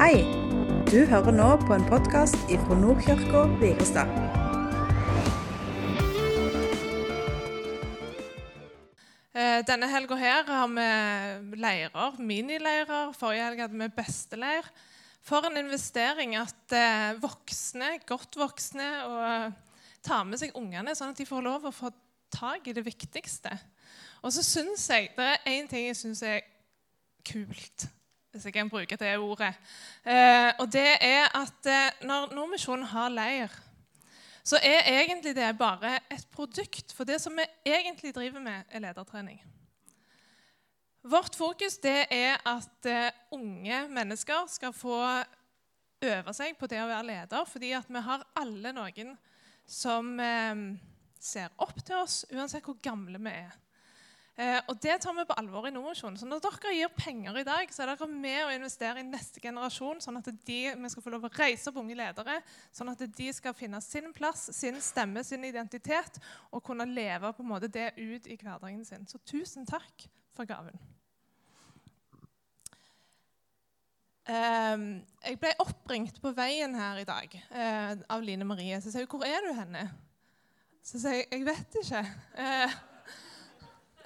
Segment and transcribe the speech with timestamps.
[0.00, 0.22] Hei!
[0.88, 4.08] Du hører nå på en podkast fra Nordkirka Vigrestad.
[9.36, 13.12] Eh, Denne helga her har vi leirer, minileirer.
[13.12, 14.72] Forrige helg hadde vi besteleir.
[15.20, 21.20] For en investering at eh, voksne, godt voksne, og tar med seg ungene, sånn at
[21.20, 21.92] de får lov å få
[22.32, 23.52] tak i det viktigste.
[24.24, 26.40] Og så syns jeg det er én ting jeg syns er
[27.20, 27.90] kult,
[28.30, 29.54] hvis jeg kan bruke det ordet.
[30.04, 33.54] Eh, og det er at eh, når Nordmisjonen har leir,
[34.44, 36.94] så er egentlig det bare et produkt.
[36.96, 39.42] For det som vi egentlig driver med, er ledertrening.
[41.02, 45.00] Vårt fokus det er at eh, unge mennesker skal få
[46.00, 49.14] øve seg på det å være leder, fordi at vi har alle noen
[49.66, 50.62] som eh,
[51.20, 53.58] ser opp til oss, uansett hvor gamle vi er.
[54.40, 56.16] Eh, og Det tar vi på alvor i Nordmisjonen.
[56.16, 59.42] Så når dere gir penger i dag, så er dere med å investere i neste
[59.42, 62.38] generasjon, sånn at de, vi skal få lov å reise opp unge ledere,
[62.72, 66.16] sånn at de skal finne sin plass, sin stemme, sin identitet,
[66.48, 69.04] og kunne leve på en måte det ut i hverdagen sin.
[69.10, 70.80] Så tusen takk for gaven.
[74.24, 74.90] Eh,
[75.26, 78.80] jeg ble oppringt på veien her i dag eh, av Line Marie.
[78.80, 79.90] Så sier hun 'Hvor er du henne?'
[80.82, 82.06] Så sier jeg 'Jeg vet ikke'.
[82.40, 82.80] Eh,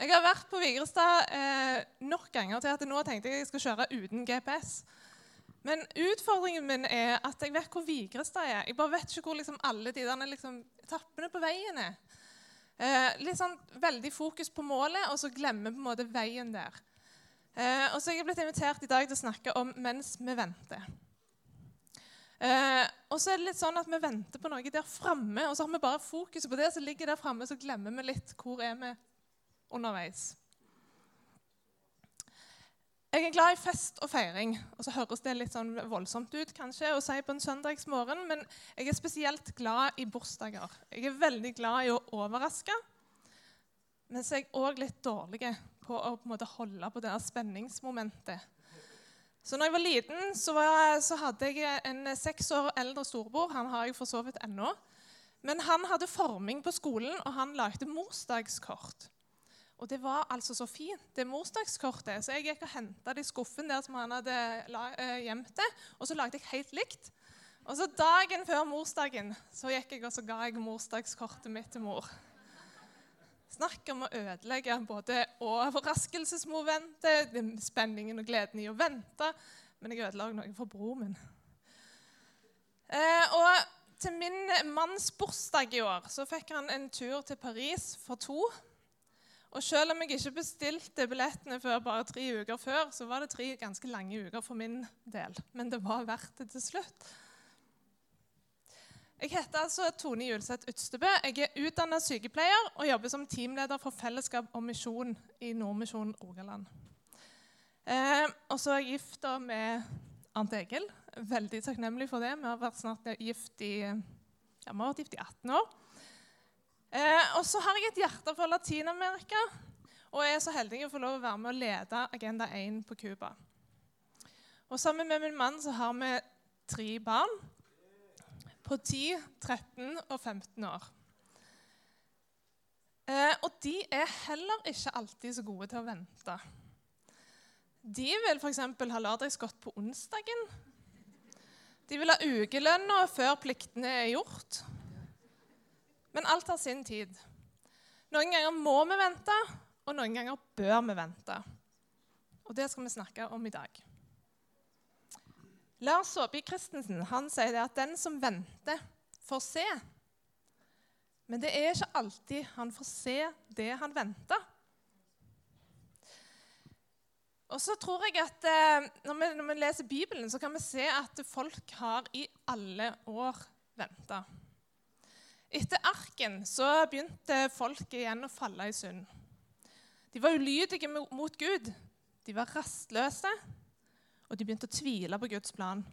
[0.01, 3.65] jeg har vært på Vigrestad eh, nok ganger til at nå tenkte jeg jeg skal
[3.65, 4.83] kjøre uten GPS.
[5.65, 8.65] Men utfordringen min er at jeg vet hvor Vigrestad er.
[8.69, 11.95] Jeg bare vet ikke hvor liksom, alle de der liksom, etappene på veien er.
[12.75, 16.75] Eh, litt sånn veldig fokus på målet, og så glemmer på en måte veien der.
[17.55, 20.35] Eh, og så er jeg blitt invitert i dag til å snakke om 'mens vi
[20.35, 20.91] venter'.
[22.45, 25.57] Eh, og så er det litt sånn at Vi venter på noe der framme, og
[25.57, 28.35] så har vi bare fokuset på det som ligger der framme, så glemmer vi litt
[28.37, 28.97] hvor er vi
[29.75, 30.33] underveis.
[33.15, 34.57] Jeg er glad i fest og feiring.
[34.79, 38.43] og så høres det litt sånn voldsomt ut kanskje å si på en søndagsmorgen, men
[38.75, 40.73] jeg er spesielt glad i bursdager.
[40.91, 42.75] Jeg er veldig glad i å overraske,
[44.11, 47.23] men så er jeg òg litt dårlig på å på måte holde på det der
[47.23, 48.51] spenningsmomentet.
[49.45, 53.53] Så når jeg var liten, så, var, så hadde jeg en seks år eldre storebror.
[53.53, 54.71] Han har jeg for så vidt ennå.
[55.45, 59.11] Men han hadde forming på skolen, og han lagde morsdagskort.
[59.83, 62.23] Og det var altså så fint, det morsdagskortet.
[62.25, 64.37] Så jeg gikk og henta det i skuffen der som han hadde
[65.25, 67.11] gjemt det, og så lagde jeg helt likt.
[67.65, 71.83] Og så dagen før morsdagen så gikk jeg og så ga jeg morsdagskortet mitt til
[71.85, 72.07] mor.
[73.55, 79.29] Snakk om å ødelegge både overraskelsesmomentet, spenningen og gleden i å vente.
[79.81, 81.17] Men jeg ødela noe for broren min.
[82.95, 83.51] Eh, og
[84.03, 84.37] til min
[84.75, 88.41] manns bursdag i år så fikk han en tur til Paris for to.
[89.55, 93.31] Og selv om jeg ikke bestilte billettene før bare tre uker før, så var det
[93.31, 95.37] tre ganske lange uker for min del.
[95.55, 97.07] Men det var verdt det til slutt.
[99.23, 101.07] Jeg heter altså Tone Julseth Utstebø.
[101.23, 106.67] Jeg er utdannet sykepleier og jobber som teamleder for fellesskap og misjon i Nordmisjon Rogaland.
[107.87, 109.87] Eh, og så er jeg gift med
[110.35, 110.91] Arnt Egil.
[111.31, 112.35] Veldig takknemlig for det.
[112.41, 115.73] Vi har vært snart gift i, ja, vi har vært gift i 18 år.
[116.95, 119.41] Eh, og så har jeg et hjerte for Latin-Amerika
[120.15, 122.95] og er så heldig å få lov å være med å lede Agenda 1 på
[123.01, 123.33] Cuba.
[124.71, 126.11] Og sammen med min mann så har vi
[126.71, 127.33] tre barn
[128.63, 130.87] på 10, 13 og 15 år.
[133.11, 136.37] Eh, og de er heller ikke alltid så gode til å vente.
[137.83, 138.63] De vil f.eks.
[138.63, 140.47] ha lørdagsgodt på onsdagen.
[141.91, 144.63] De vil ha ukelønna før pliktene er gjort.
[146.15, 147.11] Men alt har sin tid.
[148.15, 149.35] Noen ganger må vi vente,
[149.85, 151.41] og noen ganger bør vi vente.
[152.45, 153.83] Og det skal vi snakke om i dag.
[155.85, 158.81] Lars Saabye Christensen han sier at den som venter,
[159.25, 159.65] får se.
[161.33, 163.17] Men det er ikke alltid han får se
[163.57, 164.43] det han venter.
[167.55, 170.63] Og så tror jeg at eh, når vi, når vi, leser Bibelen, så kan vi
[170.63, 173.39] se at folk har i alle år
[173.79, 174.23] venta.
[175.55, 179.05] Etter arken så begynte folk igjen å falle i synd.
[180.15, 181.71] De var ulydige mot Gud.
[182.25, 183.31] De var rastløse
[184.35, 185.85] og de begynte å tvile på Guds plan.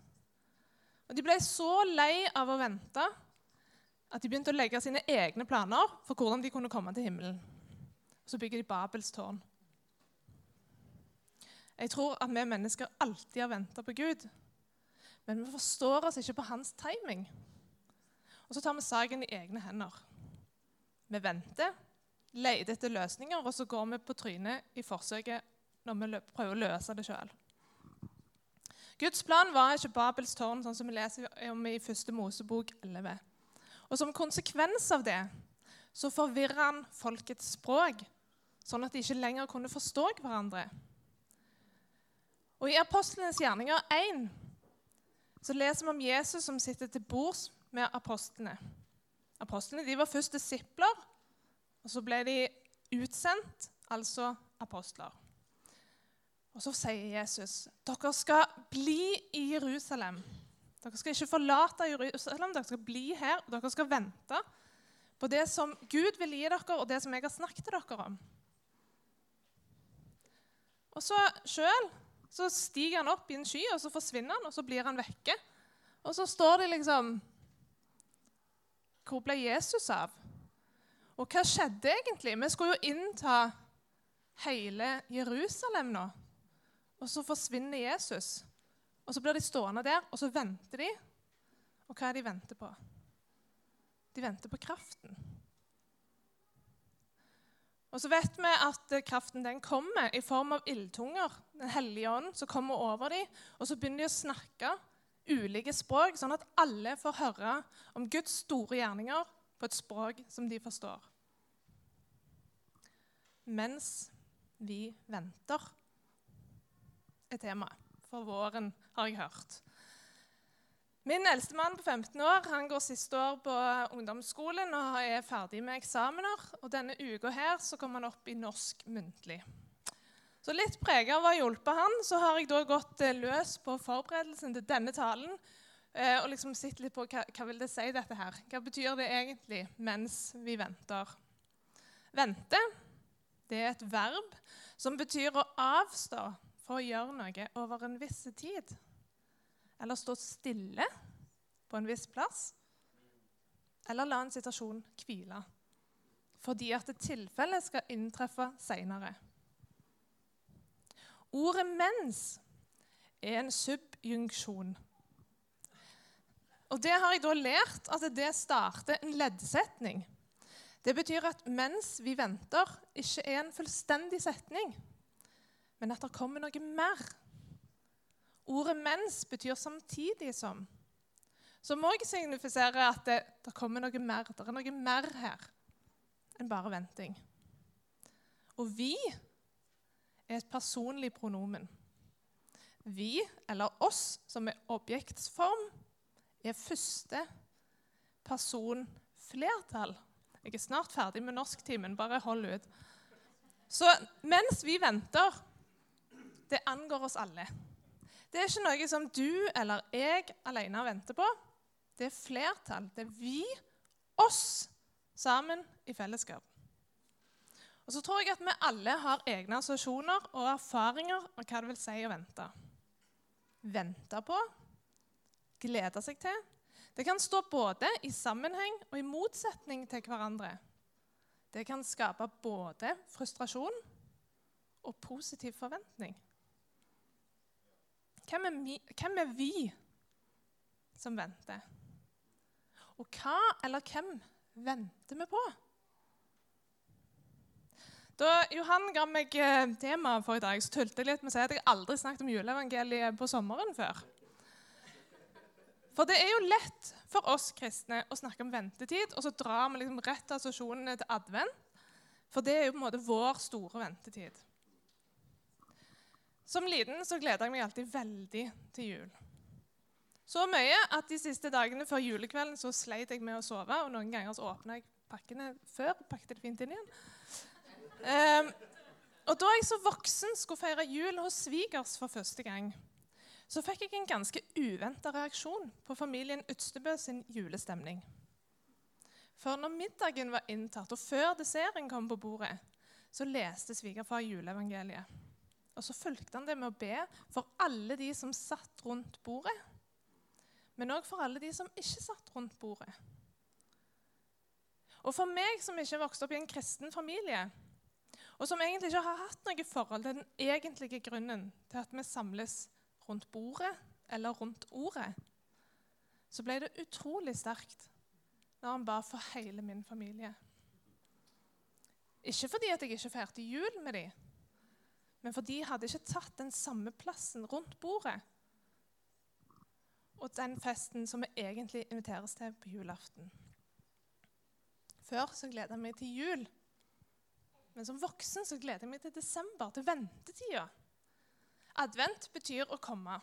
[1.09, 3.03] Og De ble så lei av å vente
[4.11, 7.37] at de begynte å legge sine egne planer for hvordan de kunne komme til himmelen.
[8.25, 9.37] Så bygger de Babels tårn.
[11.77, 14.25] Jeg tror at vi mennesker alltid har venta på Gud,
[15.25, 17.25] men vi forstår oss ikke på hans timing.
[18.51, 19.93] Og så tar vi saken i egne hender.
[21.07, 21.69] Vi venter,
[22.35, 25.45] leter etter løsninger, og så går vi på trynet i forsøket
[25.87, 27.31] når vi prøver å løse det sjøl.
[28.99, 33.15] Guds plan var ikke Babels tårn, sånn som vi leser om i første Mosebok 11.
[33.87, 35.21] Og som konsekvens av det
[35.95, 38.03] så forvirra han folkets språk,
[38.67, 40.65] sånn at de ikke lenger kunne forstå hverandre.
[42.59, 44.27] Og I Apostlenes gjerninger 1
[45.39, 48.57] så leser vi om Jesus som sitter til bords med apostlene.
[49.41, 51.01] Apostlene de var først disipler,
[51.81, 52.37] og så ble de
[52.99, 55.11] utsendt, altså apostler.
[56.51, 60.19] Og Så sier Jesus dere skal bli i Jerusalem.
[60.83, 63.39] Dere skal ikke forlate Jerusalem, dere skal bli her.
[63.45, 64.41] og Dere skal vente
[65.21, 68.05] på det som Gud vil gi dere, og det som jeg har snakket til dere
[68.05, 68.19] om.
[70.91, 71.17] Og så
[71.47, 71.91] sjøl
[72.31, 74.97] så stiger han opp i en sky, og så forsvinner han, og så blir han
[74.97, 75.35] vekke.
[76.07, 77.17] Og så står det liksom
[79.07, 80.13] Hvor ble Jesus av?
[81.17, 82.37] Og hva skjedde egentlig?
[82.39, 83.43] Vi skulle jo innta
[84.45, 86.05] hele Jerusalem nå.
[87.01, 88.39] Og så forsvinner Jesus.
[89.05, 90.89] Og så blir de stående der, og så venter de.
[91.89, 92.69] Og hva er de venter på?
[94.15, 95.15] De venter på kraften.
[97.91, 101.33] Og så vet vi at kraften den kommer i form av ildtunger.
[101.59, 103.27] Den hellige ånd som kommer over dem.
[103.59, 104.71] Og så begynner de å snakke
[105.29, 107.55] ulike språk, sånn at alle får høre
[107.97, 109.27] om Guds store gjerninger
[109.59, 111.03] på et språk som de forstår.
[113.51, 114.11] Mens
[114.61, 115.63] vi venter
[117.31, 117.77] er temaet
[118.09, 119.61] for våren, har jeg hørt.
[121.07, 123.53] Min eldste mann på 15 år han går siste år på
[123.97, 126.43] ungdomsskolen og er ferdig med eksamener.
[126.61, 129.39] og Denne uka her kom han opp i norsk muntlig.
[130.41, 133.59] Så Litt preget av å ha hjulpet han, så har jeg da gått eh, løs
[133.61, 135.35] på forberedelsen til denne talen.
[135.93, 138.39] Eh, og liksom sett litt på hva, hva vil det si, dette her?
[138.49, 141.13] Hva betyr det egentlig mens vi venter?
[142.17, 142.59] Vente
[143.51, 144.35] det er et verb
[144.79, 146.23] som betyr å avstå
[146.63, 148.73] for å gjøre noe over en viss tid.
[149.81, 150.87] Eller stå stille
[151.69, 152.51] på en viss plass.
[153.91, 155.41] Eller la en situasjon hvile.
[156.41, 159.11] Fordi at et tilfelle skal inntreffe seinere.
[161.31, 162.39] Ordet 'mens'
[163.21, 164.77] er en subjunksjon.
[166.69, 170.07] Og det har jeg da lært at det starter en leddsetning.
[170.85, 174.75] Det betyr at mens vi venter, ikke er en fullstendig setning
[175.81, 177.01] men at det kommer noe mer.
[178.45, 180.67] Ordet 'mens' betyr 'samtidig som',
[181.63, 184.23] Så må jeg signifisere at det, det, kommer noe mer.
[184.23, 185.37] Det er noe mer her
[186.39, 187.15] enn bare venting.
[188.57, 189.17] Og 'vi'
[190.31, 191.67] er et personlig pronomen.
[192.83, 193.19] Vi,
[193.49, 195.67] eller oss, som er objektsform,
[196.41, 197.21] er første
[198.25, 198.87] person
[199.27, 199.93] flertall.
[200.41, 201.97] Jeg er snart ferdig med norsktimen.
[201.97, 202.65] Bare hold ut.
[203.69, 203.87] Så
[204.27, 205.35] mens vi venter
[206.51, 207.45] det angår oss alle.
[208.31, 211.27] Det er ikke noe som du eller jeg alene venter på.
[211.95, 212.89] Det er flertall.
[212.95, 213.43] Det er vi,
[214.19, 214.69] oss,
[215.15, 216.43] sammen i fellesskap.
[217.85, 221.71] Og så tror jeg at vi alle har egne assosiasjoner og erfaringer om hva det
[221.71, 222.47] vil si å vente.
[223.73, 224.37] Vente på,
[225.61, 226.41] glede seg til.
[226.95, 230.51] Det kan stå både i sammenheng og i motsetning til hverandre.
[231.51, 233.79] Det kan skape både frustrasjon
[234.87, 236.15] og positiv forventning.
[238.31, 239.65] Hvem er, vi,
[240.95, 241.59] som venter?
[243.01, 244.13] Og hva eller hvem
[244.63, 245.41] venter vi på?
[248.19, 251.35] Da Johan ga meg eh, temaet for i dag, så tulte jeg litt med å
[251.35, 254.03] si at jeg aldri snakket om juleevangeliet på sommeren før.
[255.95, 259.67] For det er jo lett for oss kristne å snakke om ventetid, og så drar
[259.71, 261.67] vi liksom rett assosiasjonene til advent.
[262.31, 264.37] For det er jo på en måte vår store ventetid.
[266.47, 269.11] Som liten så gleda jeg meg alltid veldig til jul.
[270.31, 273.75] Så mye at de siste dagene før julekvelden så sleit jeg med å sove.
[273.83, 276.91] Og noen ganger så åpna jeg pakkene før og pakket det fint inn igjen.
[278.01, 278.49] Um,
[279.29, 282.71] og da jeg så voksen skulle feire jul hos svigers for første gang,
[283.51, 287.99] så fikk jeg en ganske uventa reaksjon på familien Utstebø sin julestemning.
[289.41, 292.53] For når middagen var inntatt, og før desserten kom på bordet,
[293.11, 295.19] så leste svigerfar juleevangeliet.
[295.75, 296.97] Og så fulgte han det med å be
[297.31, 299.55] for alle de som satt rundt bordet,
[300.79, 302.91] men òg for alle de som ikke satt rundt bordet.
[305.01, 307.47] Og for meg som ikke vokste opp i en kristen familie,
[308.41, 312.03] og som egentlig ikke har hatt noe forhold til den egentlige grunnen til at vi
[312.03, 312.55] samles
[313.05, 313.69] rundt bordet
[314.09, 315.11] eller rundt ordet,
[316.31, 317.85] så ble det utrolig sterkt
[318.63, 320.31] når han ba for hele min familie.
[322.23, 324.11] Ikke fordi at jeg ikke feirte jul med dem,
[325.21, 328.17] men fordi jeg hadde ikke tatt den samme plassen rundt bordet
[330.17, 333.29] og den festen som vi egentlig inviteres til på julaften.
[335.05, 336.47] Før så gleda meg til jul.
[337.75, 340.65] Men som voksen så gleder jeg meg til desember, til ventetida.
[341.79, 343.15] Advent betyr å komme.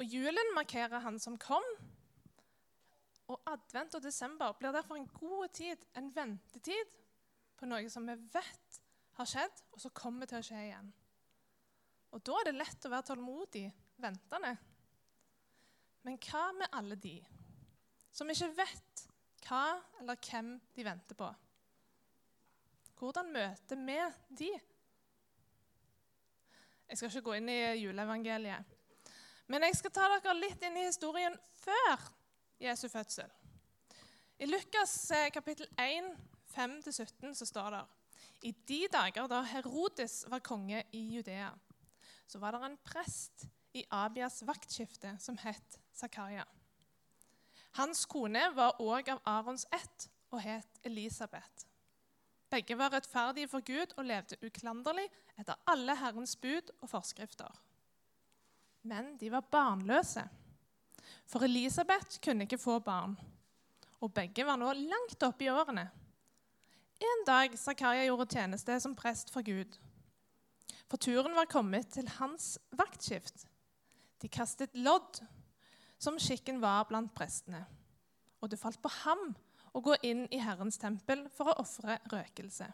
[0.00, 1.66] Og julen markerer han som kom.
[3.30, 7.00] Og advent og desember blir derfor en god tid, en ventetid,
[7.54, 8.80] på noe som vi vet
[9.18, 10.90] har skjedd, og som kommer til å skje igjen.
[12.14, 13.64] Og da er det lett å være tålmodig,
[14.02, 14.52] ventende.
[16.04, 17.16] Men hva med alle de
[18.14, 19.04] som ikke vet
[19.46, 19.64] hva
[20.00, 21.30] eller hvem de venter på?
[22.98, 23.98] Hvordan møter vi
[24.38, 24.50] de?
[26.88, 28.74] Jeg skal ikke gå inn i juleevangeliet.
[29.50, 32.06] Men jeg skal ta dere litt inn i historien før
[32.62, 33.28] Jesu fødsel.
[34.38, 36.08] I Lukas eh, kapittel 1,
[36.54, 37.82] 5-17 så står det
[38.48, 41.52] I de dager da Herodes var konge i Judea,
[42.26, 46.44] så var det en prest i Abias vaktskifte som het Zakaria.
[47.74, 51.66] Hans kone var òg av Arons ett og het Elisabeth.
[52.54, 55.08] Begge var rettferdige for Gud og levde uklanderlig
[55.40, 57.50] etter alle Herrens bud og forskrifter.
[58.86, 60.22] Men de var barnløse,
[61.26, 63.16] for Elisabeth kunne ikke få barn.
[64.00, 65.88] Og begge var nå langt oppe i årene.
[67.02, 69.74] En dag Zakaria gjorde tjeneste som prest for Gud.
[70.86, 73.48] For turen var kommet til hans vaktskift.
[74.22, 75.18] De kastet lodd,
[75.98, 77.64] som skikken var blant prestene.
[78.38, 79.32] Og det falt på ham
[79.74, 82.70] og gå inn i Herrens tempel for å ofre røkelse.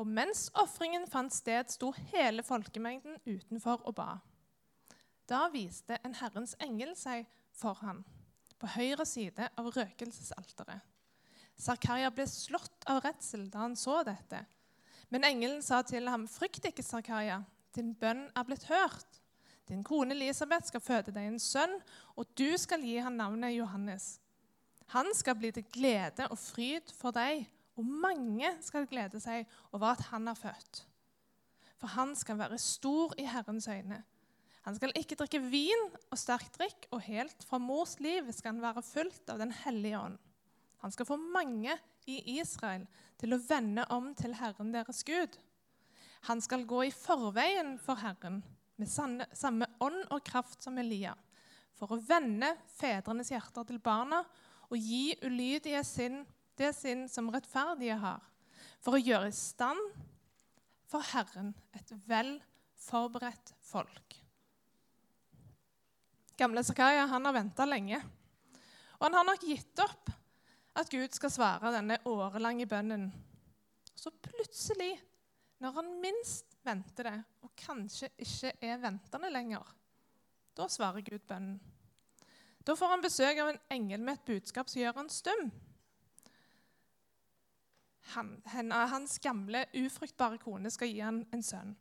[0.00, 4.10] Og mens ofringen fant sted, sto hele folkemengden utenfor og ba.
[5.28, 8.00] Da viste en Herrens engel seg for ham
[8.60, 10.80] på høyre side av røkelsesalteret.
[11.60, 14.40] Zakaria ble slått av redsel da han så dette.
[15.12, 17.42] Men engelen sa til ham, 'Frykt ikke, Zakaria.
[17.76, 19.20] Din bønn er blitt hørt.'
[19.68, 21.80] 'Din kone Elisabeth skal føde deg en sønn,
[22.16, 24.18] og du skal gi ham navnet Johannes.'
[24.90, 27.44] Han skal bli til glede og fryd for deg,
[27.78, 30.82] og mange skal glede seg over at han er født.
[31.80, 34.02] For han skal være stor i Herrens øyne.
[34.66, 38.64] Han skal ikke drikke vin og sterk drikk, og helt fra mors liv skal han
[38.64, 40.18] være fullt av Den hellige ånd.
[40.82, 41.76] Han skal få mange
[42.08, 42.86] i Israel
[43.20, 45.38] til å vende om til Herren deres Gud.
[46.28, 48.42] Han skal gå i forveien for Herren
[48.80, 51.14] med samme ånd og kraft som Elia,
[51.76, 54.22] for å vende fedrenes hjerter til barna
[54.70, 56.22] og gi ulydige sinn
[56.60, 58.20] det sinn som rettferdige har,
[58.84, 59.80] for å gjøre i stand
[60.90, 62.36] for Herren et vel
[62.80, 64.16] forberedt folk.
[66.40, 68.00] Gamle Zakaria har venta lenge,
[68.98, 70.12] og han har nok gitt opp
[70.80, 73.10] at Gud skal svare denne årelange bønnen.
[73.96, 74.94] Så plutselig,
[75.60, 79.66] når han minst venter det, og kanskje ikke er ventende lenger,
[80.56, 81.60] da svarer Gud bønnen.
[82.70, 85.48] Da får han besøk av en engel med et budskap som gjør han stum.
[88.12, 88.28] Han,
[88.70, 91.72] hans gamle, ufruktbare kone skal gi han en sønn.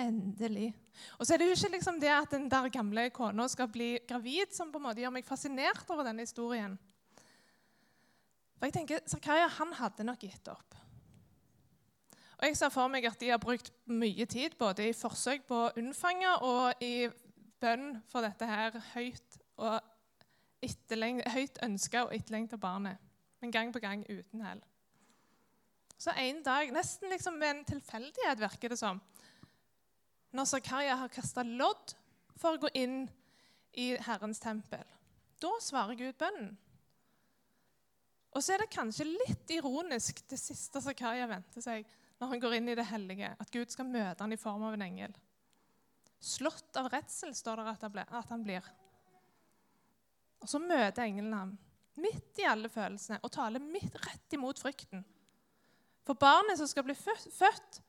[0.00, 0.70] Endelig.
[1.18, 3.90] Og så er det jo ikke liksom det at den der gamle kona skal bli
[4.08, 6.80] gravid, som på en måte gjør meg fascinert over denne historien.
[8.56, 10.80] For jeg tenker, Zakaria han hadde nok gitt opp.
[12.40, 15.64] Og Jeg ser for meg at de har brukt mye tid både i forsøk på
[15.66, 17.10] å unnfange og i
[17.60, 19.91] bønn for dette her høyt og
[20.62, 22.98] høyt ønska og etterlengta barnet,
[23.40, 24.62] men gang på gang uten hell.
[25.98, 29.00] Så en dag, nesten liksom med en tilfeldighet, virker det som,
[30.32, 31.94] når Zakaria har kasta lodd
[32.40, 33.04] for å gå inn
[33.78, 34.84] i Herrens tempel,
[35.42, 36.54] da svarer Gud bønnen.
[38.32, 41.84] Og så er det kanskje litt ironisk det siste Zakaria venter seg
[42.22, 44.76] når han går inn i det hellige, at Gud skal møte han i form av
[44.76, 45.14] en engel.
[46.22, 48.68] Slått av redsel, står det at han blir.
[50.42, 51.52] Og så møter engelen ham
[52.02, 55.04] midt i alle følelsene og taler midt rett imot frykten.
[56.06, 57.80] For barnet som skal bli født,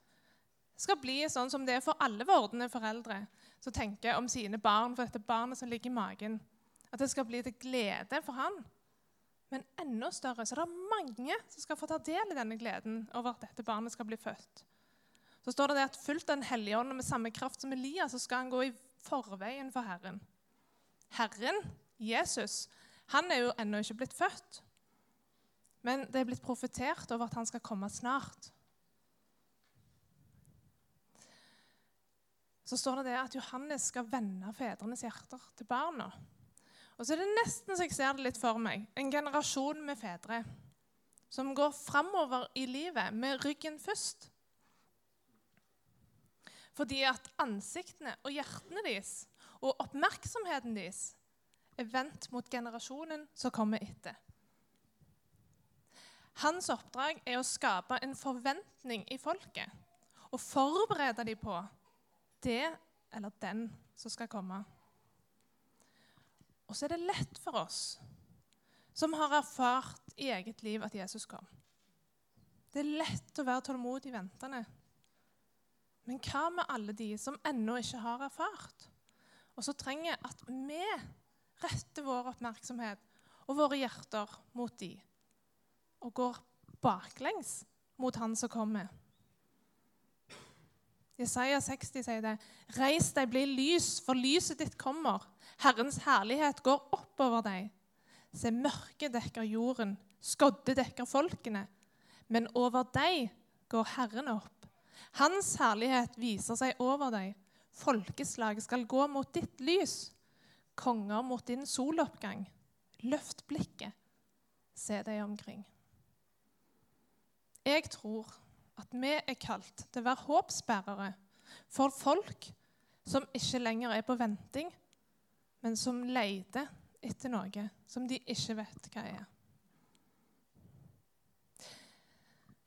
[0.76, 3.22] skal bli sånn som det er for alle vordende foreldre
[3.62, 6.38] som tenker om sine barn, for dette barnet som ligger i magen.
[6.92, 8.58] At det skal bli til glede for han.
[9.54, 13.04] Men enda større så er det mange som skal få ta del i denne gleden
[13.14, 14.64] over at dette barnet skal bli født.
[15.44, 18.12] Så står det, det at fullt av Den hellige ånd med samme kraft som Elias,
[18.12, 20.20] så skal han gå i forveien for Herren.
[21.18, 21.60] Herren
[21.98, 22.64] Jesus
[23.12, 24.60] han er jo ennå ikke blitt født.
[25.84, 28.50] Men det er blitt profetert over at han skal komme snart.
[32.64, 36.08] Så står det det at Johannes skal vende fedrenes hjerter til barna.
[36.96, 38.86] Og så er det nesten så jeg ser det litt for meg.
[38.96, 40.40] En generasjon med fedre
[41.34, 44.30] som går framover i livet med ryggen først.
[46.74, 49.26] Fordi at ansiktene og hjertene deres
[49.60, 51.12] og oppmerksomheten deres
[51.76, 54.16] er vendt mot generasjonen som kommer etter.
[56.42, 59.70] Hans oppdrag er å skape en forventning i folket
[60.34, 61.58] og forberede dem på
[62.42, 62.64] det
[63.14, 64.58] eller den som skal komme.
[66.66, 68.00] Og så er det lett for oss
[68.94, 71.44] som har erfart i eget liv at Jesus kom.
[72.74, 74.64] Det er lett å være tålmodig ventende.
[76.04, 78.88] Men hva med alle de som ennå ikke har erfart,
[79.54, 80.82] og som trenger at vi
[81.62, 83.00] retter vår oppmerksomhet
[83.44, 84.94] og våre hjerter mot de,
[86.04, 86.40] og går
[86.84, 87.62] baklengs
[88.00, 88.88] mot Han som kommer?
[91.14, 92.34] Jesaja 60 sier det.
[92.74, 95.22] Reis deg, bli lys, for lyset ditt kommer.
[95.62, 97.68] Herrens herlighet går oppover deg.
[98.34, 101.68] Se, mørket dekker jorden, skodde dekker folkene.
[102.26, 103.28] Men over deg
[103.70, 104.66] går Herren opp.
[105.20, 107.36] Hans herlighet viser seg over deg.
[107.74, 110.08] Folkeslaget skal gå mot ditt lys,
[110.76, 112.44] konger mot din soloppgang.
[113.04, 113.92] Løft blikket,
[114.74, 115.64] se deg omkring.
[117.64, 118.28] Jeg tror
[118.80, 121.10] at vi er kalt til å være håpsbærere
[121.72, 122.48] for folk
[123.06, 124.70] som ikke lenger er på venting,
[125.64, 126.68] men som leter
[127.04, 129.24] etter noe som de ikke vet hva er.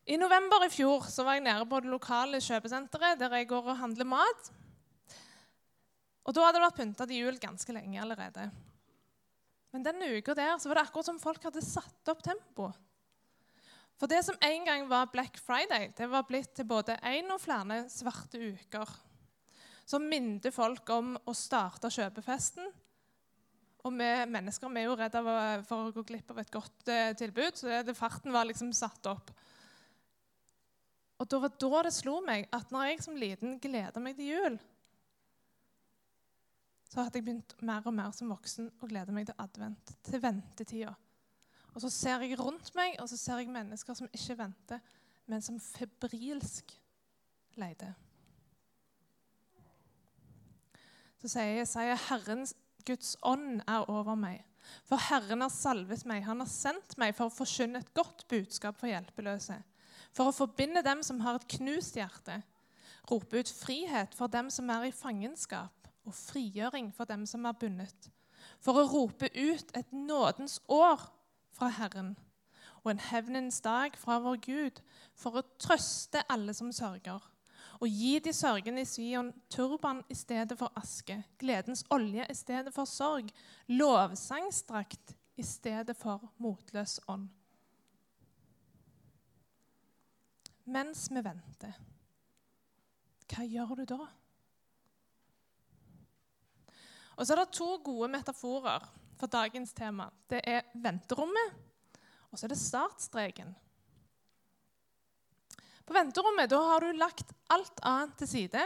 [0.07, 3.79] I november i fjor var jeg nede på det lokale kjøpesenteret der jeg går og
[3.81, 4.51] handler mat.
[6.27, 8.49] Og Da hadde det vært pynta til jul ganske lenge allerede.
[9.71, 12.75] Men denne uka der så var det akkurat som folk hadde satt opp tempoet.
[13.97, 17.41] For det som en gang var Black Friday, det var blitt til både én og
[17.41, 18.91] flere svarte uker.
[19.87, 22.67] Som minnet folk om å starte kjøpefesten.
[23.87, 25.23] Og vi mennesker vi er jo redde
[25.65, 28.73] for å gå glipp av et godt eh, tilbud, så det, det farten var liksom
[28.75, 29.31] satt opp.
[31.17, 34.35] Og da var da det slo meg at når jeg som liten gleda meg til
[34.35, 34.57] jul,
[36.87, 40.23] så hadde jeg begynt mer og mer som voksen å glede meg til advent, til
[40.23, 40.93] ventetida.
[41.75, 44.79] Og så ser jeg rundt meg, og så ser jeg mennesker som ikke venter,
[45.27, 46.71] men som febrilsk
[47.59, 47.93] leter.
[51.21, 52.55] Så sier jeg, Herrens
[52.87, 54.43] Guds ånd er over meg.
[54.87, 56.23] For Herren har salvet meg.
[56.27, 59.57] Han har sendt meg for å forkynne et godt budskap for hjelpeløse.
[60.15, 62.39] For å forbinde dem som har et knust hjerte.
[63.11, 65.76] Rope ut frihet for dem som er i fangenskap,
[66.07, 68.09] og frigjøring for dem som er bundet.
[68.63, 71.03] For å rope ut et nådens år
[71.53, 72.15] fra Herren
[72.83, 74.77] og en hevnens dag fra vår Gud,
[75.17, 77.19] for å trøste alle som sørger,
[77.83, 82.71] og gi de sørgende i Sion turban i stedet for aske, gledens olje i stedet
[82.73, 83.33] for sorg,
[83.67, 87.27] lovsangstrakt i stedet for motløs ånd.
[90.67, 91.75] Mens vi venter,
[93.27, 93.99] hva gjør du da?
[97.17, 98.83] Og så er det to gode metaforer
[99.17, 100.05] for dagens tema.
[100.29, 101.55] Det er venterommet,
[102.29, 103.55] og så er det startstreken.
[105.87, 108.65] På venterommet har du lagt alt annet til side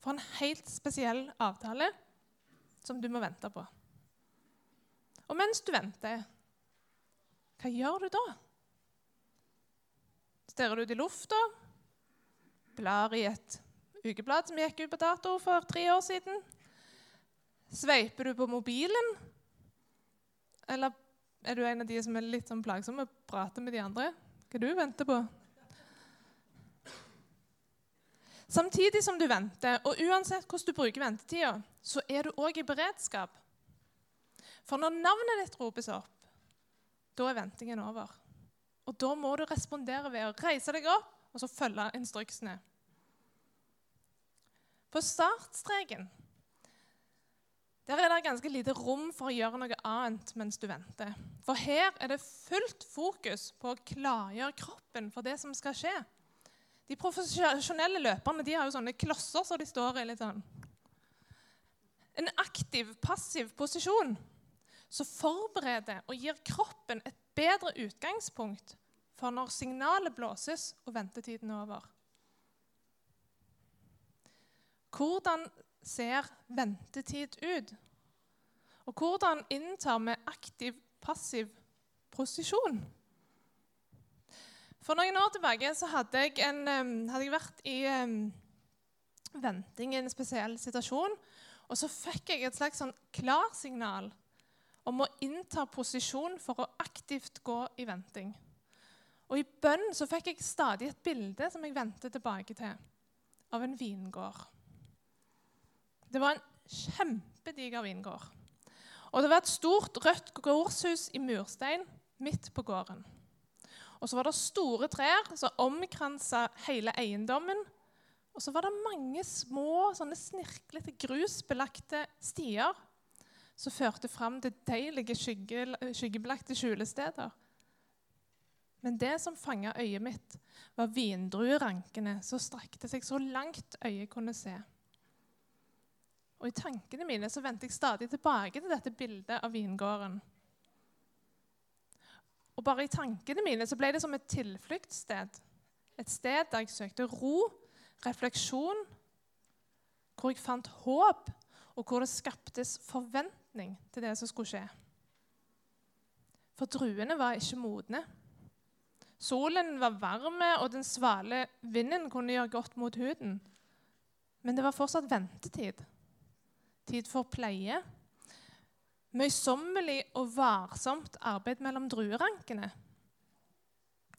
[0.00, 1.90] for en helt spesiell avtale
[2.80, 3.64] som du må vente på.
[5.30, 6.22] Og mens du venter,
[7.60, 8.22] hva gjør du da?
[10.50, 11.40] Stirrer du ut i lufta?
[12.78, 13.58] Blar i et
[14.00, 16.40] ukeblad som gikk ut på dato for tre år siden?
[17.70, 19.12] Sveiper du på mobilen?
[20.68, 20.92] Eller
[21.42, 24.10] er du en av de som er litt sånn plagsomme og prater med de andre?
[24.50, 25.20] Hva du venter på?
[28.50, 31.52] Samtidig som du venter, og uansett hvordan du bruker ventetida,
[31.82, 33.30] så er du òg i beredskap.
[34.66, 36.10] For når navnet ditt ropes opp,
[37.14, 38.10] da er ventingen over.
[38.90, 42.56] Og da må du respondere ved å reise deg opp og så følge instruksene.
[44.90, 46.08] På startstreken
[47.90, 51.10] der er det ganske lite rom for å gjøre noe annet mens du venter.
[51.42, 55.94] For her er det fullt fokus på å klargjøre kroppen for det som skal skje.
[56.90, 60.40] De profesjonelle løperne de har jo sånne klosser så de står i litt sånn
[62.18, 64.16] En aktiv, passiv posisjon
[64.90, 68.74] som forbereder og gir kroppen et bedre utgangspunkt
[69.18, 71.86] for når signalet blåses og ventetiden er over.
[74.90, 75.46] Hvordan
[75.82, 77.74] ser ventetid ut?
[78.88, 81.50] Og hvordan inntar vi aktiv-passiv
[82.10, 82.80] posisjon?
[84.80, 86.64] For noen år tilbake så hadde jeg, en,
[87.10, 88.16] hadde jeg vært i um,
[89.38, 91.14] venting i en spesiell situasjon.
[91.70, 94.08] Og så fikk jeg et slags sånn klarsignal
[94.88, 98.32] om å innta posisjon for å aktivt gå i venting.
[99.30, 102.72] Og i bønn så fikk jeg stadig et bilde som jeg vendte tilbake til,
[103.54, 104.40] av en vingård.
[106.10, 108.26] Det var en kjempediger vingård.
[109.10, 111.82] Og det var et stort, rødt gårdshus i murstein
[112.22, 113.02] midt på gården.
[114.00, 117.58] Og så var det store trær som omkransa hele eiendommen.
[118.34, 122.76] Og så var det mange små, sånne snirklete, grusbelagte stier
[123.60, 127.34] som førte fram til deilige skygge, skyggebelagte skjulesteder.
[128.80, 130.38] Men det som fanga øyet mitt,
[130.78, 134.54] var vindruerankene som strakte seg så langt øyet kunne se.
[136.40, 140.16] Og I tankene mine så vendte jeg stadig tilbake til dette bildet av vingården.
[142.56, 145.36] Og bare i tankene mine så ble det som et tilfluktssted.
[146.00, 147.44] Et sted der jeg søkte ro,
[148.06, 148.86] refleksjon,
[150.20, 151.28] hvor jeg fant håp,
[151.76, 154.64] og hvor det skaptes forventning til det som skulle skje.
[156.56, 158.02] For druene var ikke modne.
[159.20, 163.38] Solen var varme, og den svale vinden kunne gjøre godt mot huden.
[164.42, 165.80] Men det var fortsatt ventetid.
[166.90, 167.78] Tid for pleie.
[169.14, 172.70] Møysommelig og varsomt arbeid mellom druerankene.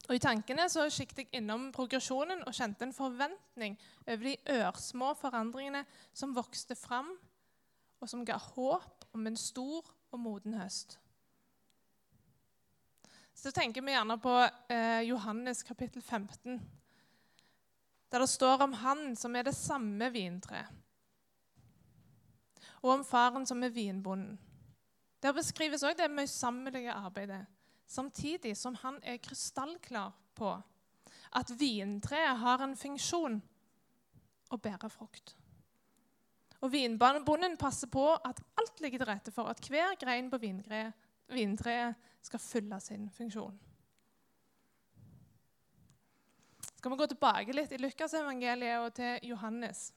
[0.08, 5.12] Og I tankene så siktet jeg innom progresjonen og kjente en forventning over de ørsmå
[5.20, 7.12] forandringene som vokste fram,
[8.02, 10.98] og som ga håp om en stor og moden høst.
[13.36, 14.34] Så tenker vi gjerne på
[14.72, 16.58] eh, Johannes kapittel 15,
[18.12, 20.81] der det står om han som er det samme vintreet,
[22.82, 24.38] og om faren som er vinbonden.
[25.22, 27.44] Der beskrives òg det møysommelige arbeidet,
[27.86, 30.56] samtidig som han er krystallklar på
[31.32, 33.38] at vintreet har en funksjon
[34.52, 35.36] å bære frukt.
[36.62, 42.10] Og Vinbonden passer på at alt ligger til rette for at hver grein på vintreet
[42.22, 43.56] skal fylle sin funksjon.
[46.76, 49.90] Skal vi gå tilbake litt i Lukasevangeliet og til Johannes.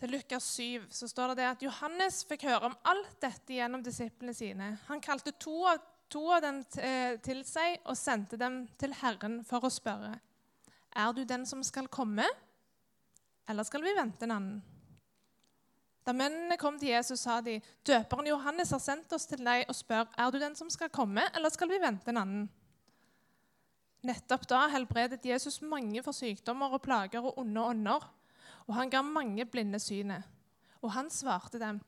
[0.00, 3.82] Til Lukas 7 så står det, det at Johannes fikk høre om alt dette gjennom
[3.84, 4.70] disiplene sine.
[4.86, 9.42] Han kalte to av, to av dem eh, til seg og sendte dem til Herren
[9.44, 10.14] for å spørre.
[10.96, 12.24] Er du den som skal komme,
[13.44, 14.62] eller skal vi vente en annen?
[16.00, 19.76] Da mennene kom til Jesus, sa de, 'Døperen Johannes har sendt oss til deg og
[19.76, 22.48] spør:" 'Er du den som skal komme, eller skal vi vente en annen?'
[24.00, 28.08] Nettopp da helbredet Jesus mange for sykdommer og plager og onde ånder,
[28.66, 30.26] og han ga mange blinde synet.
[30.80, 31.80] Og han svarte dem,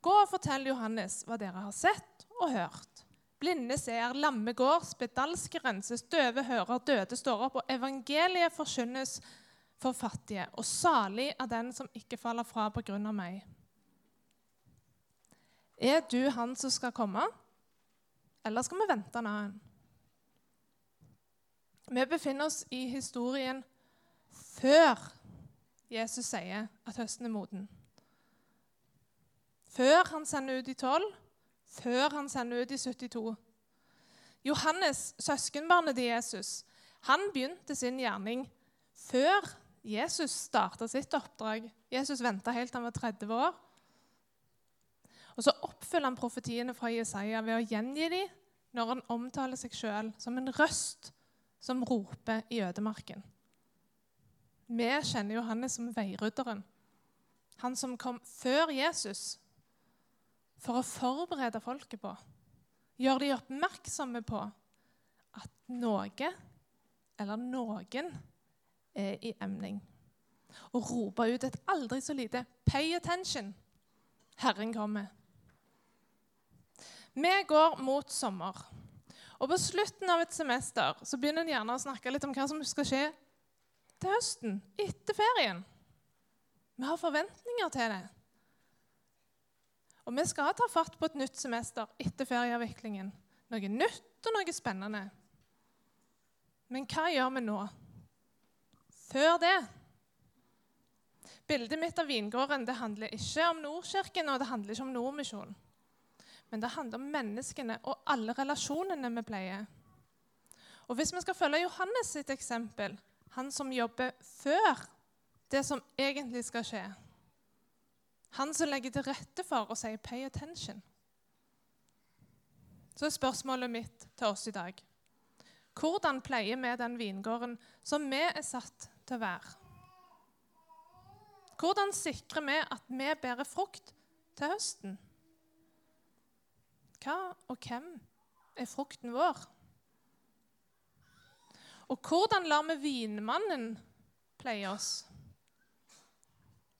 [0.00, 3.04] 'Gå og fortell Johannes hva dere har sett og hørt.'
[3.38, 9.20] Blinde ser, lamme går, spedalske renses, døve hører, døde står opp, og evangeliet forkynnes
[9.78, 13.44] for fattige, og salig er den som ikke faller fra på grunn av meg.
[15.78, 17.22] Er du han som skal komme,
[18.44, 19.60] eller skal vi vente en annen?
[21.88, 23.62] Vi befinner oss i historien
[24.58, 24.98] før
[25.90, 27.68] Jesus sier at høsten er moden.
[29.68, 31.06] Før han sender ut de tolv,
[31.78, 33.36] før han sender ut de 72.
[34.44, 36.64] Johannes, søskenbarnet til Jesus,
[37.06, 38.46] han begynte sin gjerning
[39.08, 39.46] før
[39.84, 41.68] Jesus starta sitt oppdrag.
[41.92, 43.56] Jesus venta helt til han var 30 år.
[45.38, 48.36] Og så oppfyller han profetiene fra Jesaja ved å gjengi dem
[48.74, 51.12] når han omtaler seg sjøl som en røst
[51.62, 53.22] som roper i ødemarken.
[54.68, 56.60] Vi kjenner Johannes som veirydderen,
[57.58, 59.38] han som kom før Jesus
[60.60, 62.12] for å forberede folket på,
[63.00, 64.42] gjøre de oppmerksomme på
[65.38, 66.32] at noe
[67.18, 68.12] eller noen
[68.94, 69.78] er i emning.
[70.76, 73.54] Og rope ut et aldri så lite 'pay attention'.
[74.36, 75.06] Herren kommer.
[77.14, 78.54] Vi går mot sommer.
[79.38, 82.48] Og På slutten av et semester så begynner en gjerne å snakke litt om hva
[82.48, 83.12] som skal skje
[83.98, 85.64] til høsten, etter ferien.
[86.78, 88.04] Vi har forventninger til det.
[90.08, 93.10] Og vi skal ta fatt på et nytt semester etter ferieavviklingen.
[93.52, 95.02] Noe nytt og noe spennende.
[96.72, 97.58] Men hva gjør vi nå?
[99.08, 99.56] Før det
[101.48, 105.54] Bildet mitt av vingården det handler ikke om Nordkirken og det handler ikke om Nordmisjonen.
[106.48, 109.64] Men det handler om menneskene og alle relasjonene vi pleier.
[110.88, 112.96] Og Hvis vi skal følge Johannes sitt eksempel,
[113.36, 114.84] han som jobber før
[115.52, 116.84] det som egentlig skal skje
[118.36, 120.82] Han som legger til rette for å si 'pay attention'.
[122.96, 124.82] Så er spørsmålet mitt til oss i dag
[125.78, 129.52] hvordan pleier vi den vingården som vi er satt til å være?
[131.58, 133.94] Hvordan sikrer vi at vi bærer frukt
[134.38, 134.98] til høsten?
[137.02, 137.86] Hva og hvem
[138.58, 139.38] er frukten vår?
[141.88, 143.70] Og hvordan lar vi vinmannen
[144.38, 145.06] pleie oss?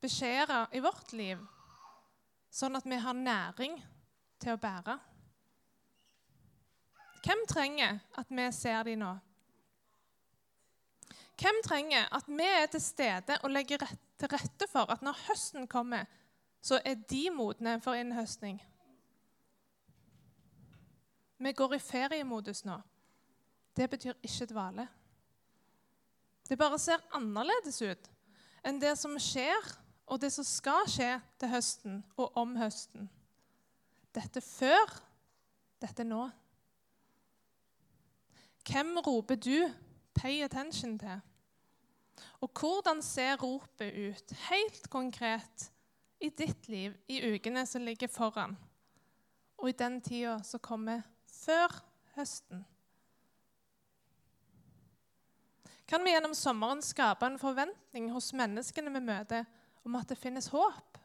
[0.00, 1.40] Beskjære i vårt liv,
[2.54, 3.78] sånn at vi har næring
[4.38, 4.98] til å bære?
[7.24, 9.14] Hvem trenger at vi ser dem nå?
[11.38, 13.82] Hvem trenger at vi er til stede og legger
[14.18, 16.06] til rette for at når høsten kommer,
[16.60, 18.58] så er de modne for innhøstning?
[21.38, 22.80] Vi går i feriemodus nå.
[23.76, 24.88] Det betyr ikke dvale.
[26.48, 28.10] Det bare ser annerledes ut
[28.66, 29.68] enn det som skjer,
[30.08, 33.06] og det som skal skje til høsten og om høsten.
[34.16, 34.92] Dette før,
[35.80, 36.26] dette nå.
[38.68, 39.70] Hvem roper du
[40.14, 41.20] 'pay attention' til?
[42.40, 45.70] Og hvordan ser ropet ut helt konkret
[46.20, 48.56] i ditt liv i ukene som ligger foran,
[49.58, 51.84] og i den tida som kommer før
[52.16, 52.66] høsten?
[55.88, 59.46] Kan vi gjennom sommeren skape en forventning hos menneskene vi møter,
[59.88, 60.98] om at det finnes håp?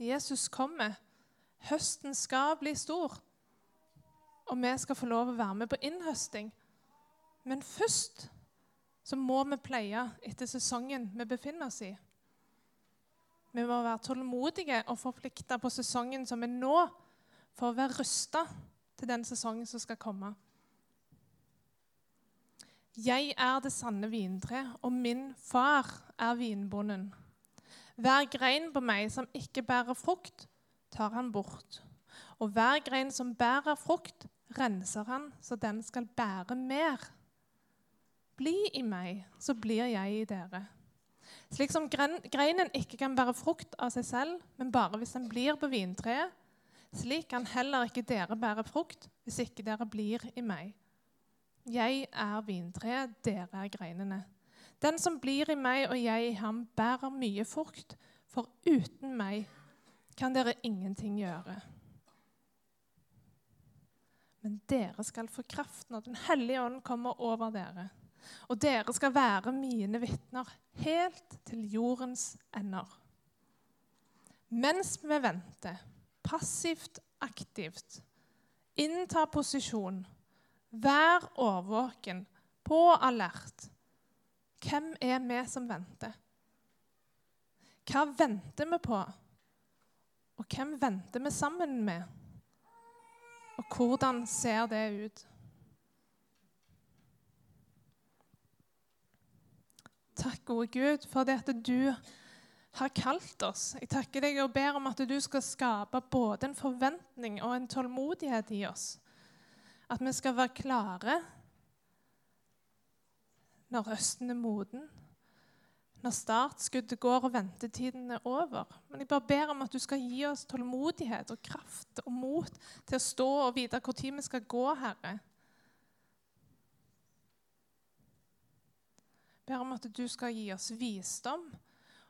[0.00, 0.94] Jesus kommer.
[1.68, 3.18] Høsten skal bli stor.
[4.48, 6.48] Og vi skal få lov å være med på innhøsting.
[7.44, 8.30] Men først
[9.04, 11.90] så må vi pleie etter sesongen vi befinner oss i.
[13.52, 16.76] Vi må være tålmodige og forplikta på sesongen som er nå,
[17.52, 18.46] for å være rusta
[18.96, 20.32] til den sesongen som skal komme.
[22.92, 25.86] Jeg er det sanne vintre, og min far
[26.20, 27.06] er vinbonden.
[27.96, 30.44] Hver grein på meg som ikke bærer frukt,
[30.92, 31.80] tar han bort.
[32.36, 34.26] Og hver grein som bærer frukt,
[34.58, 37.00] renser han så den skal bære mer.
[38.36, 40.66] Bli i meg, så blir jeg i dere.
[41.48, 45.56] Slik som greinen ikke kan bære frukt av seg selv, men bare hvis den blir
[45.56, 46.28] på vintreet,
[46.92, 50.74] slik kan heller ikke dere bære frukt hvis ikke dere blir i meg.
[51.70, 54.22] Jeg er vintreet, dere er greinene.
[54.82, 57.94] Den som blir i meg og jeg i ham, bærer mye frukt,
[58.26, 59.46] for uten meg
[60.18, 61.60] kan dere ingenting gjøre.
[64.42, 67.88] Men dere skal få kraft når Den hellige ånd kommer over dere.
[68.50, 70.48] Og dere skal være mine vitner
[70.82, 72.88] helt til jordens ender.
[74.48, 75.78] Mens vi venter,
[76.22, 78.02] passivt, aktivt,
[78.76, 80.02] innta posisjon,
[80.72, 82.26] vær årvåken,
[82.64, 83.68] på alert.
[84.62, 86.14] Hvem er vi som venter?
[87.90, 89.00] Hva venter vi på?
[90.38, 92.06] Og hvem venter vi sammen med?
[93.58, 95.26] Og hvordan ser det ut?
[100.22, 101.92] Takk, gode Gud, for det at du
[102.78, 103.72] har kalt oss.
[103.80, 107.68] Jeg takker deg og ber om at du skal skape både en forventning og en
[107.68, 108.94] tålmodighet i oss.
[109.92, 111.20] At vi skal være klare
[113.72, 114.84] når høsten er moden,
[116.02, 118.64] når startskuddet går og ventetiden er over.
[118.88, 122.56] Men jeg bare ber om at du skal gi oss tålmodighet og kraft og mot
[122.88, 125.12] til å stå og vite hvor tid vi skal gå, Herre.
[129.42, 131.48] Jeg ber om at du skal gi oss visdom,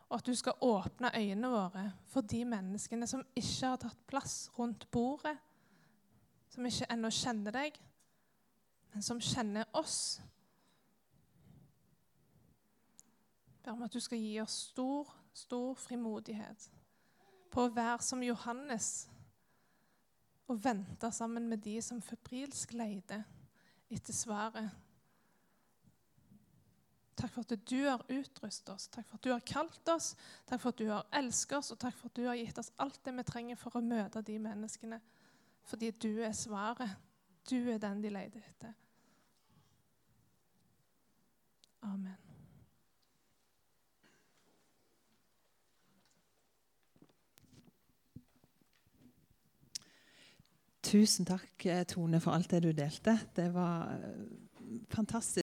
[0.09, 4.37] og at du skal åpne øynene våre for de menneskene som ikke har tatt plass
[4.59, 5.38] rundt bordet,
[6.53, 7.79] som ikke ennå kjenner deg,
[8.93, 10.21] men som kjenner oss.
[13.53, 16.69] Jeg ber om at du skal gi oss stor, stor frimodighet
[17.53, 19.07] på å være som Johannes
[20.51, 23.23] og vente sammen med de som febrilsk leter
[23.93, 24.69] etter svaret.
[27.17, 30.12] Takk for at du har utrustet oss, takk for at du har kalt oss,
[30.49, 32.73] takk for at du har elsket oss, og takk for at du har gitt oss
[32.83, 34.99] alt det vi trenger for å møte de menneskene.
[35.62, 36.96] Fordi du er svaret.
[37.51, 38.72] Du er den de leter etter.
[41.83, 42.16] Amen.
[50.83, 53.14] Tusen takk, Tone, for alt det du delte.
[53.37, 53.98] Det var
[54.90, 55.31] fantastisk.